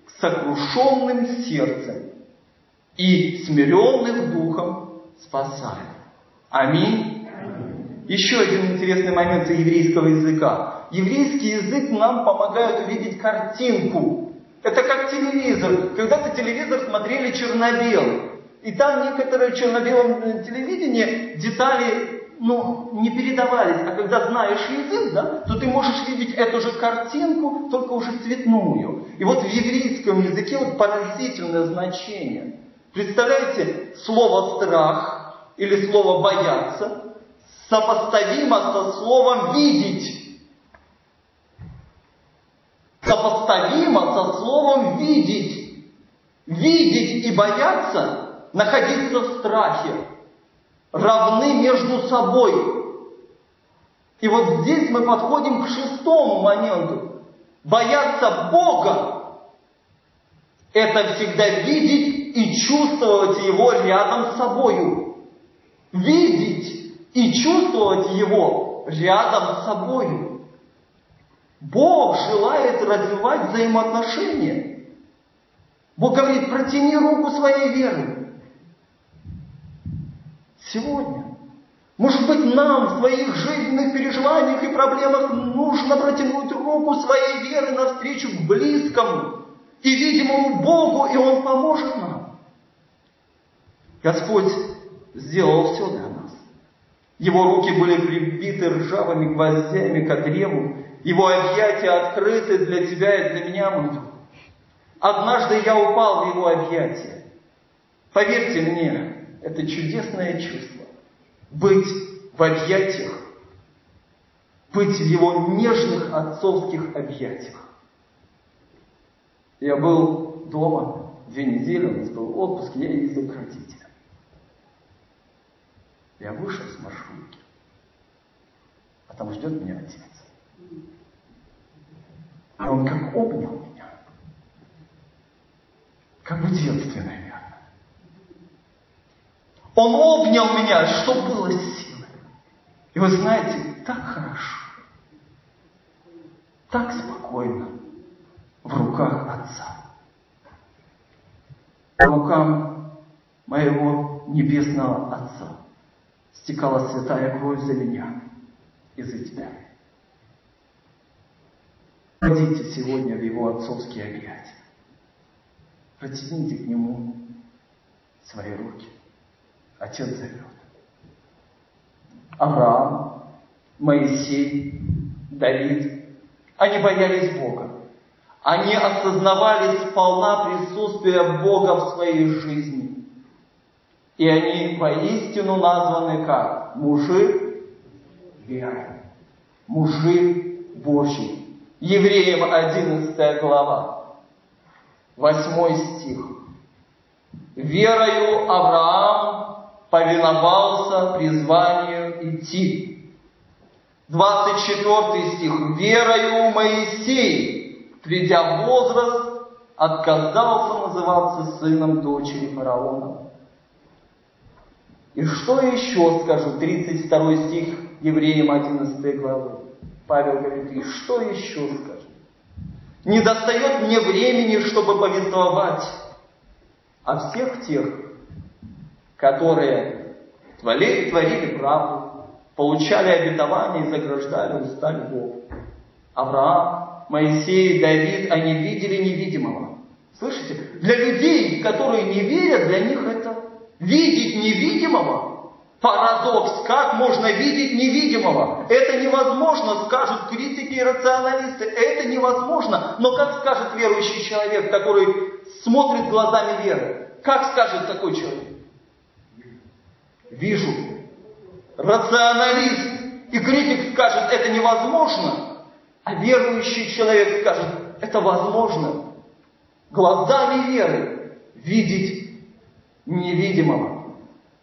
[0.06, 2.12] к сокрушенным сердцем
[2.96, 5.88] и смиренных духом спасает.
[6.50, 7.28] Аминь.
[8.06, 10.86] Еще один интересный момент еврейского языка.
[10.92, 14.25] Еврейский язык нам помогает увидеть картинку.
[14.66, 15.94] Это как телевизор.
[15.94, 18.32] Когда-то телевизор смотрели черно-белый.
[18.64, 23.82] И там некоторые в черно-белом телевидении детали ну, не передавались.
[23.86, 29.06] А когда знаешь язык, да, то ты можешь видеть эту же картинку, только уже цветную.
[29.16, 32.58] И вот в еврейском языке вот поразительное значение.
[32.92, 37.14] Представляете, слово «страх» или слово «бояться»
[37.70, 40.15] сопоставимо со словом «видеть».
[43.06, 45.66] Сопоставимо со словом «видеть».
[46.46, 49.94] Видеть и бояться, находиться в страхе
[50.92, 52.54] равны между собой.
[54.20, 57.22] И вот здесь мы подходим к шестому моменту.
[57.64, 59.38] Бояться Бога–
[60.72, 65.16] это всегда видеть и чувствовать Его рядом с собою.
[65.92, 70.35] Видеть и чувствовать Его рядом с собою.
[71.72, 74.86] Бог желает развивать взаимоотношения.
[75.96, 78.34] Бог говорит, протяни руку своей веры
[80.60, 81.24] сегодня.
[81.96, 88.28] Может быть, нам в своих жизненных переживаниях и проблемах нужно протянуть руку своей веры навстречу
[88.28, 89.46] к близкому
[89.82, 92.38] и видимому Богу, и Он поможет нам.
[94.02, 94.52] Господь
[95.14, 96.36] сделал все для нас.
[97.18, 100.85] Его руки были прибиты ржавыми гвоздями к древу.
[101.06, 104.06] Его объятия открыты для тебя и для меня, мой друг.
[104.98, 107.30] Однажды я упал в его объятия.
[108.12, 110.84] Поверьте мне, это чудесное чувство.
[111.52, 111.86] Быть
[112.36, 113.20] в объятиях,
[114.72, 117.68] быть в его нежных отцовских объятиях.
[119.60, 123.90] Я был дома две недели, у нас был отпуск, я ездил к родителям.
[126.18, 127.38] Я вышел с маршрутки,
[129.06, 130.05] а там ждет меня отец.
[132.58, 133.90] И он как обнял меня,
[136.22, 137.58] как бы детстве, наверное.
[139.74, 142.06] Он обнял меня, что было силы.
[142.94, 144.56] И вы знаете, так хорошо,
[146.70, 147.68] так спокойно
[148.62, 149.84] в руках Отца.
[151.96, 153.00] По рукам
[153.46, 155.58] моего небесного Отца
[156.32, 158.22] стекала святая кровь за меня
[158.96, 159.65] и за тебя.
[162.18, 164.54] Пойдите сегодня в его отцовские объятия.
[165.98, 167.14] Протяните к нему
[168.24, 168.86] свои руки.
[169.78, 170.42] Отец зовет.
[172.38, 173.24] Авраам,
[173.78, 174.80] Моисей,
[175.30, 176.04] Давид,
[176.56, 177.70] они боялись Бога.
[178.42, 183.04] Они осознавали сполна присутствие Бога в своей жизни.
[184.16, 186.76] И они воистину названы как?
[186.76, 187.64] Мужи
[188.46, 189.02] веры.
[189.66, 191.45] Мужи Божьи.
[191.80, 194.14] Евреям 11 глава.
[195.16, 196.18] Восьмой стих.
[197.54, 203.12] Верою Авраам повиновался призванию идти.
[204.08, 205.52] 24 стих.
[205.78, 209.42] Верою Моисей, придя в возраст,
[209.76, 213.30] отказался называться сыном дочери фараона.
[215.14, 216.58] И что еще скажу?
[216.58, 219.65] 32 стих Евреям 11 главы.
[220.06, 222.06] Павел говорит, и что еще скажу?
[223.04, 225.84] Не достает мне времени, чтобы повествовать
[227.04, 227.86] о всех тех,
[229.16, 230.16] которые
[230.60, 232.26] творили, творили правду,
[232.56, 235.36] получали обетование и заграждали уста любовь.
[236.14, 239.78] Авраам, Моисей, Давид, они видели невидимого.
[240.18, 240.54] Слышите?
[240.80, 243.36] Для людей, которые не верят, для них это
[243.78, 245.25] видеть невидимого.
[245.80, 246.66] Парадокс.
[246.66, 248.66] Как можно видеть невидимого?
[248.68, 251.64] Это невозможно, скажут критики и рационалисты.
[251.64, 252.96] Это невозможно.
[252.98, 255.06] Но как скажет верующий человек, который
[255.62, 257.10] смотрит глазами веры?
[257.22, 258.44] Как скажет такой человек?
[260.30, 260.72] Вижу.
[261.76, 262.96] Рационалист
[263.32, 265.58] и критик скажет, это невозможно.
[266.04, 267.66] А верующий человек скажет,
[268.00, 269.12] это возможно.
[269.90, 272.30] Глазами веры видеть
[273.04, 274.14] невидимого.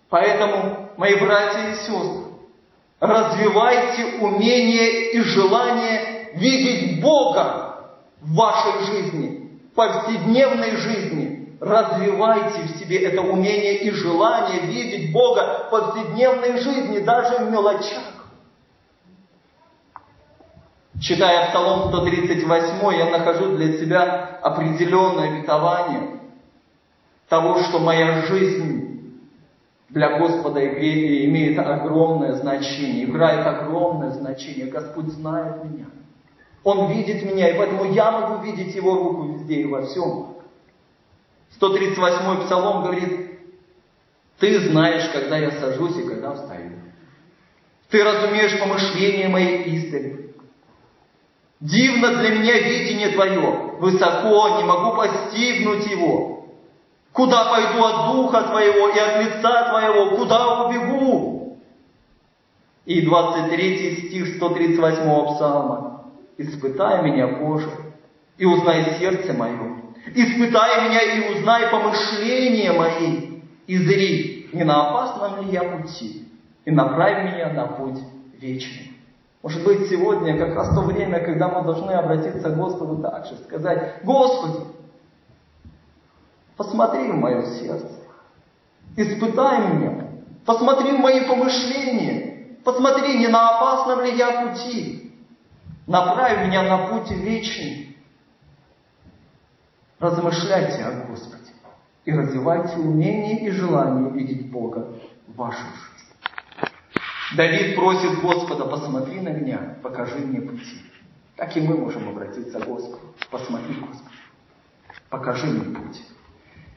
[0.10, 2.24] Поэтому, мои братья и сестры,
[3.00, 7.92] развивайте умение и желание видеть Бога
[8.22, 11.44] в вашей жизни, повседневной жизни.
[11.60, 18.14] Развивайте в себе это умение и желание видеть Бога в повседневной жизни, даже в мелочах.
[21.00, 26.20] Читая Псалом 138, я нахожу для себя определенное обетование
[27.30, 28.83] того, что моя жизнь
[29.94, 34.66] для Господа имеет огромное значение, играет огромное значение.
[34.66, 35.86] Господь знает меня.
[36.64, 40.38] Он видит меня, и поэтому я могу видеть Его руку везде и во всем.
[41.62, 43.40] 138-й Псалом говорит,
[44.40, 46.72] ты знаешь, когда я сажусь и когда встаю.
[47.90, 50.34] Ты разумеешь помышления мои издали.
[51.60, 56.33] Дивно для меня видение Твое, высоко, не могу постигнуть его.
[57.14, 61.60] Куда пойду от Духа Твоего и от лица Твоего, куда убегу?
[62.86, 65.94] И 23 стих 138 псалма.
[66.36, 67.70] «Испытай меня, Боже,
[68.38, 69.84] и узнай сердце мое.
[70.08, 76.28] Испытай меня и узнай помышления мои, и зри, не на опасном ли я пути,
[76.66, 78.00] и направь меня на путь
[78.42, 78.94] вечный».
[79.44, 84.04] Может быть, сегодня как раз то время, когда мы должны обратиться к Господу также, сказать,
[84.04, 84.66] Господи,
[86.58, 87.92] посмотри в мое сердце,
[88.96, 90.08] испытай меня,
[90.46, 95.14] посмотри в мои помышления, посмотри, не на опасном ли я пути,
[95.88, 97.98] направь меня на путь вечный.
[100.00, 101.38] Размышляйте о Господе
[102.04, 104.90] и развивайте умение и желание видеть Бога
[105.28, 105.94] в вашей жизни.
[107.38, 110.82] Давид просит Господа, посмотри на меня, покажи мне пути.
[111.36, 113.16] Так и мы можем обратиться к Господу.
[113.32, 114.16] Посмотри, Господи,
[115.10, 116.02] покажи мне путь.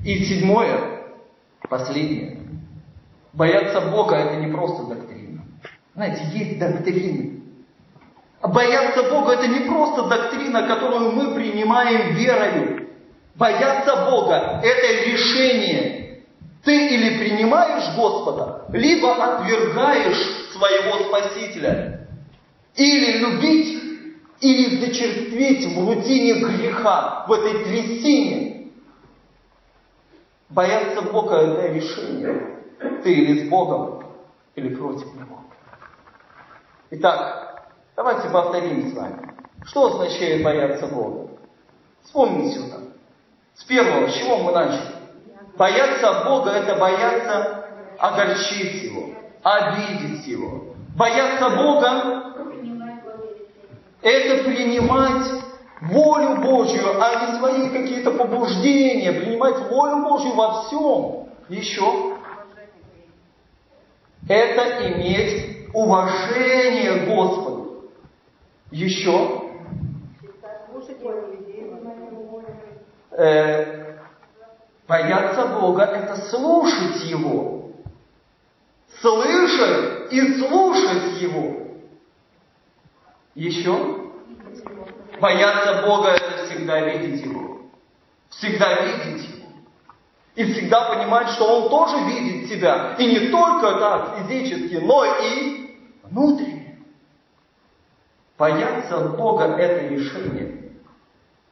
[0.04, 1.02] И седьмое,
[1.68, 2.38] последнее.
[3.32, 5.42] Бояться Бога это не просто доктрина.
[5.94, 7.42] Знаете, есть доктрины.
[8.40, 12.88] А бояться Бога это не просто доктрина, которую мы принимаем верою.
[13.34, 16.22] Бояться Бога это решение,
[16.64, 22.08] ты или принимаешь Господа, либо отвергаешь своего Спасителя.
[22.74, 23.82] Или любить,
[24.40, 28.55] или зачерстветь в рутине греха, в этой трясине.
[30.48, 32.62] Бояться Бога– это решение.
[33.02, 34.04] Ты или с Богом,
[34.54, 35.40] или против Него.
[36.90, 39.34] Итак, давайте повторим с вами.
[39.64, 41.30] Что означает бояться Бога?
[42.04, 42.76] Вспомните сюда.
[43.54, 44.94] С первого, с чего мы начали?
[45.56, 47.64] Бояться Бога– это бояться
[47.98, 50.74] огорчить Его, обидеть Его.
[50.96, 52.34] Бояться Бога–
[54.02, 55.26] это принимать
[55.80, 61.28] волю Божью, а не свои какие-то побуждения, принимать волю Божью во всем.
[61.48, 62.16] Еще
[64.28, 67.90] это иметь уважение Господу.
[68.72, 69.42] Еще
[73.12, 73.86] э,
[74.88, 77.70] Бояться Бога– это слушать Его.
[79.00, 81.66] Слышать и слушать Его.
[83.34, 84.05] Еще?
[85.20, 87.60] Бояться Бога– это всегда видеть Его.
[88.30, 89.48] Всегда видеть Его.
[90.34, 92.96] И всегда понимать, что Он тоже видит тебя.
[92.98, 96.78] И не только так физически, но и внутренне.
[98.36, 100.72] Бояться Бога– это решение.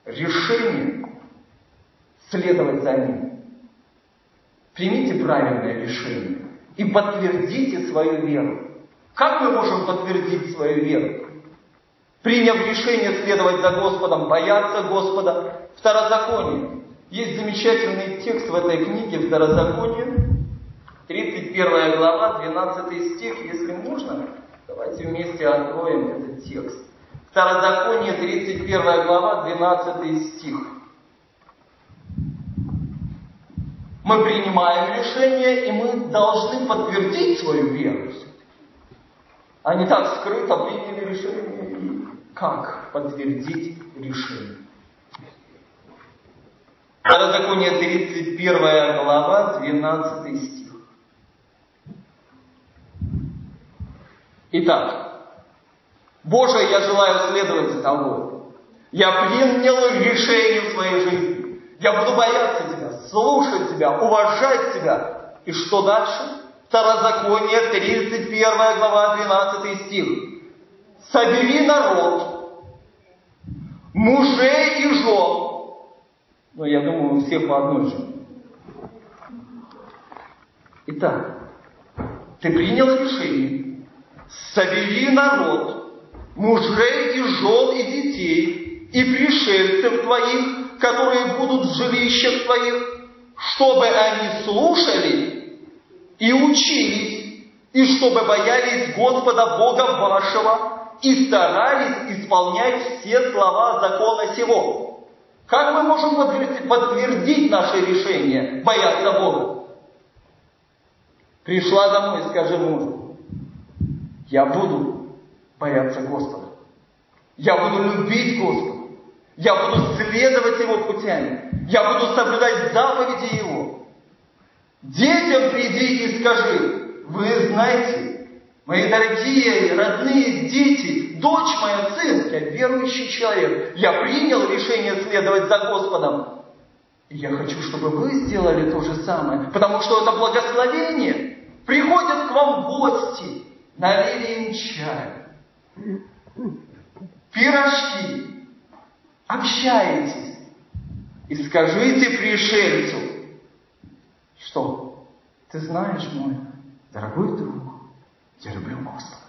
[0.04, 1.08] Решение
[2.28, 3.40] следовать за ним.
[4.74, 6.38] Примите правильное решение
[6.76, 8.72] и подтвердите свою веру.
[9.14, 11.23] Как мы можем подтвердить свою веру?
[12.24, 16.80] Приняв решение следовать за Господом, бояться Господа, Второзаконие.
[17.10, 20.30] Есть замечательный текст в этой книге Второзаконие,
[21.06, 24.26] 31 глава, 12 стих, если можно,
[24.66, 26.78] давайте вместе откроем этот текст.
[27.30, 30.56] Второзаконие, 31 глава, 12 стих.
[34.02, 38.12] Мы принимаем решение, и мы должны подтвердить свою веру.
[39.62, 41.74] А не так скрыто приняли решение
[42.34, 44.58] как подтвердить решение.
[47.02, 48.58] Второзаконие 31
[49.04, 50.72] глава, 12 стих.
[54.52, 55.12] Итак,
[56.24, 58.42] Боже, я желаю следовать за Тобой.
[58.92, 61.60] Я принял решение в своей жизни.
[61.80, 65.34] Я буду бояться Тебя, слушать Тебя, уважать Тебя.
[65.44, 66.40] И что дальше?
[66.68, 70.33] Второзаконие, 31 глава, 12 стих.
[71.10, 72.64] Собери народ,
[73.92, 75.44] мужей и жен.
[76.54, 78.14] Ну, я думаю, у всех по одной же.
[80.86, 81.50] Итак,
[82.40, 83.86] ты принял решение.
[84.54, 86.02] Собери народ,
[86.36, 92.74] мужей и жен и детей, и пришельцев твоих, которые будут в жилищах твоих,
[93.36, 95.58] чтобы они слушали
[96.18, 100.73] и учились, и чтобы боялись Господа Бога вашего
[101.04, 105.06] и старались исполнять все слова закона сего.
[105.46, 106.16] Как мы можем
[106.66, 109.64] подтвердить наше решение бояться Бога?
[111.44, 113.18] Пришла домой, скажи мужу,
[114.28, 115.10] я буду
[115.58, 116.46] бояться Господа.
[117.36, 118.84] Я буду любить Господа.
[119.36, 121.66] Я буду следовать Его путями.
[121.68, 123.80] Я буду соблюдать заповеди Его.
[124.80, 128.13] Детям приди и скажи, вы знаете,
[128.66, 133.76] мои дорогие, родные дети, дочь моя, сын, я верующий человек.
[133.76, 136.44] Я принял решение следовать за Господом.
[137.08, 141.38] И я хочу, чтобы вы сделали то же самое, потому что это благословение.
[141.66, 143.44] Приходят к вам гости,
[143.76, 145.12] налили им чай,
[147.32, 148.48] пирожки,
[149.26, 150.38] общаетесь
[151.28, 152.98] и скажите пришельцу,
[154.38, 155.06] что
[155.50, 156.36] ты знаешь, мой
[156.92, 157.63] дорогой друг,
[158.44, 159.22] я люблю Господа.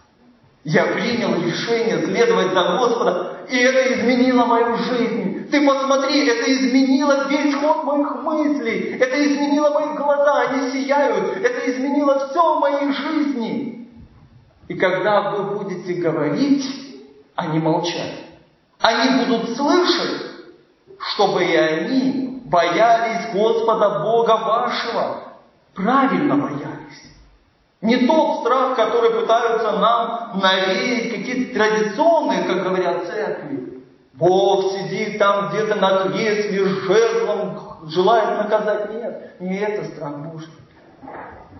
[0.63, 5.47] Я принял решение следовать за Господа, и это изменило мою жизнь.
[5.49, 11.71] Ты посмотри, это изменило весь ход моих мыслей, это изменило мои глаза, они сияют, это
[11.71, 13.87] изменило все в моей жизни.
[14.67, 16.65] И когда вы будете говорить,
[17.51, 18.23] не молчать,
[18.79, 20.21] они будут слышать,
[20.97, 25.35] чтобы и они боялись Господа Бога вашего,
[25.75, 26.74] правильно боялись.
[27.85, 33.83] Не тот страх, который пытаются нам навеять какие-то традиционные, как говорят церкви.
[34.13, 38.91] Бог сидит там где-то на кресле жезлом, желает наказать.
[38.91, 40.49] Нет, не это страх Божий.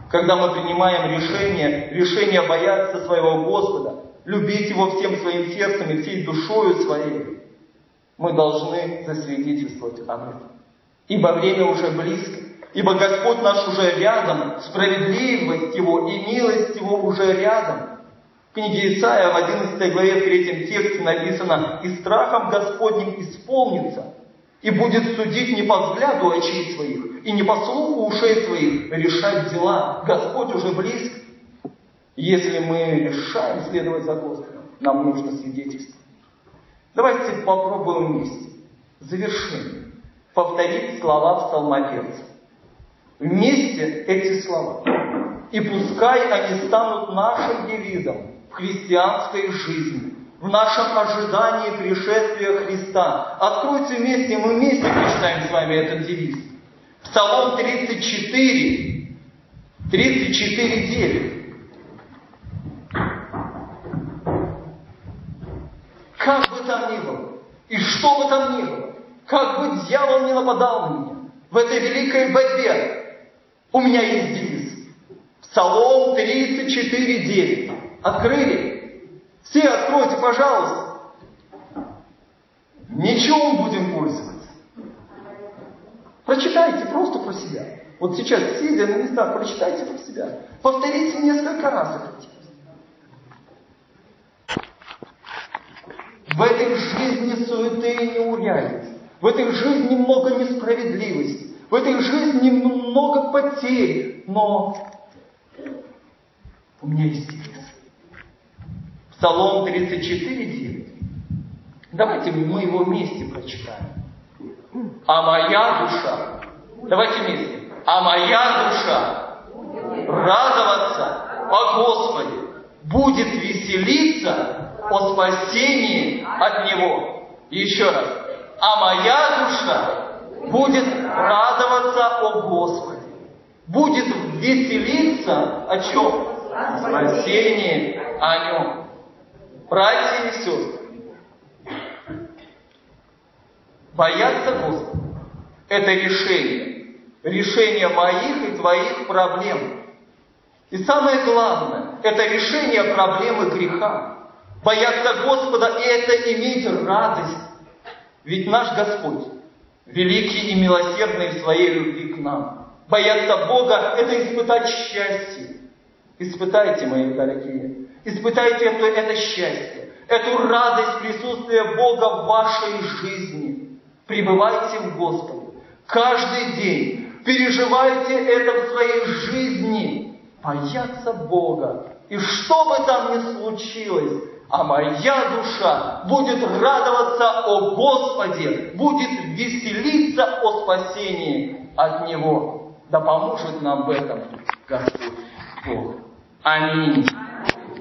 [0.10, 6.26] Когда мы принимаем решение, решение бояться своего Господа, любить Его всем своим сердцем и всей
[6.26, 7.44] душою своей,
[8.18, 10.52] мы должны засвидетельствовать об этом.
[11.08, 12.40] Ибо время уже близко,
[12.76, 18.00] ибо Господь наш уже рядом, справедливость Его и милость Его уже рядом.
[18.52, 24.14] В книге Исаия в 11 главе в 3 тексте написано «И страхом Господним исполнится,
[24.62, 29.54] и будет судить не по взгляду очей своих, и не по слуху ушей своих решать
[29.54, 30.04] дела».
[30.06, 31.20] Господь уже близко.
[32.18, 35.96] Если мы решаем следовать за Господом, нам нужно свидетельство.
[36.94, 38.50] Давайте попробуем вместе.
[39.00, 39.92] Завершение.
[40.34, 42.35] Повторить слова псалмопевца.
[43.20, 44.84] Вместе эти слова.
[45.52, 53.38] И пускай они станут нашим девизом в христианской жизни, в нашем ожидании пришествия Христа.
[53.40, 56.36] Откройте вместе, мы вместе прочитаем с вами этот девиз.
[57.04, 59.18] Псалом 34,
[59.90, 61.36] 34, 9.
[66.18, 67.34] Как бы там ни было,
[67.70, 68.96] и что бы там ни было,
[69.26, 71.16] как бы дьявол не нападал на меня,
[71.52, 73.05] в этой великой борьбе
[73.76, 74.74] у меня есть девиз.
[75.42, 78.00] Псалом 34.9.
[78.04, 79.12] Открыли?
[79.44, 81.02] Все откройте, пожалуйста.
[82.88, 84.48] Ничем будем пользоваться.
[86.24, 87.66] Прочитайте просто про себя.
[88.00, 90.40] Вот сейчас, сидя на местах, прочитайте про себя.
[90.62, 92.30] Повторите несколько раз этот.
[96.34, 98.88] В этой жизни суеты и неурядиц.
[99.20, 101.55] В этой жизни много несправедливости.
[101.70, 104.24] В этой жизни много потерь.
[104.28, 104.76] Но
[106.82, 107.48] у меня есть девиз.
[109.12, 110.88] Псалом 34, 9.
[111.94, 113.86] Давайте мы его вместе прочитаем.
[115.08, 116.42] А моя душа,
[116.84, 117.60] давайте вместе.
[117.86, 119.26] А моя душа
[120.08, 122.46] радоваться о Господе,
[122.84, 127.30] будет веселиться о спасении от Него.
[127.50, 128.08] еще раз.
[128.60, 130.05] А моя душа
[130.56, 133.02] будет радоваться о Господе.
[133.68, 136.28] Будет веселиться о чем?
[136.54, 138.88] О спасении о Нем.
[139.70, 140.80] Братья и сестры,
[143.94, 145.20] бояться Господа–
[145.70, 146.86] это решение.
[147.24, 149.84] Решение моих и твоих проблем.
[150.70, 154.30] И самое главное, это решение проблемы греха.
[154.64, 157.38] Бояться Господа– это иметь радость.
[158.24, 159.35] Ведь наш Господь,
[159.86, 162.74] великий и милосердный в своей любви к нам.
[162.88, 165.58] Бояться Бога– это испытать счастье.
[166.18, 173.80] Испытайте, мои дорогие, испытайте это, это счастье, эту радость присутствия Бога в вашей жизни.
[174.08, 175.58] Пребывайте в Господе.
[175.88, 181.98] Каждый день переживайте это в своей жизни бояться Бога.
[182.08, 190.42] И что бы там ни случилось, а моя душа будет радоваться о Господе, будет веселиться
[190.42, 192.76] о спасении от Него.
[192.90, 194.22] Да поможет нам в этом
[194.68, 195.14] Господь
[195.66, 195.96] Бог.
[196.44, 197.08] Аминь.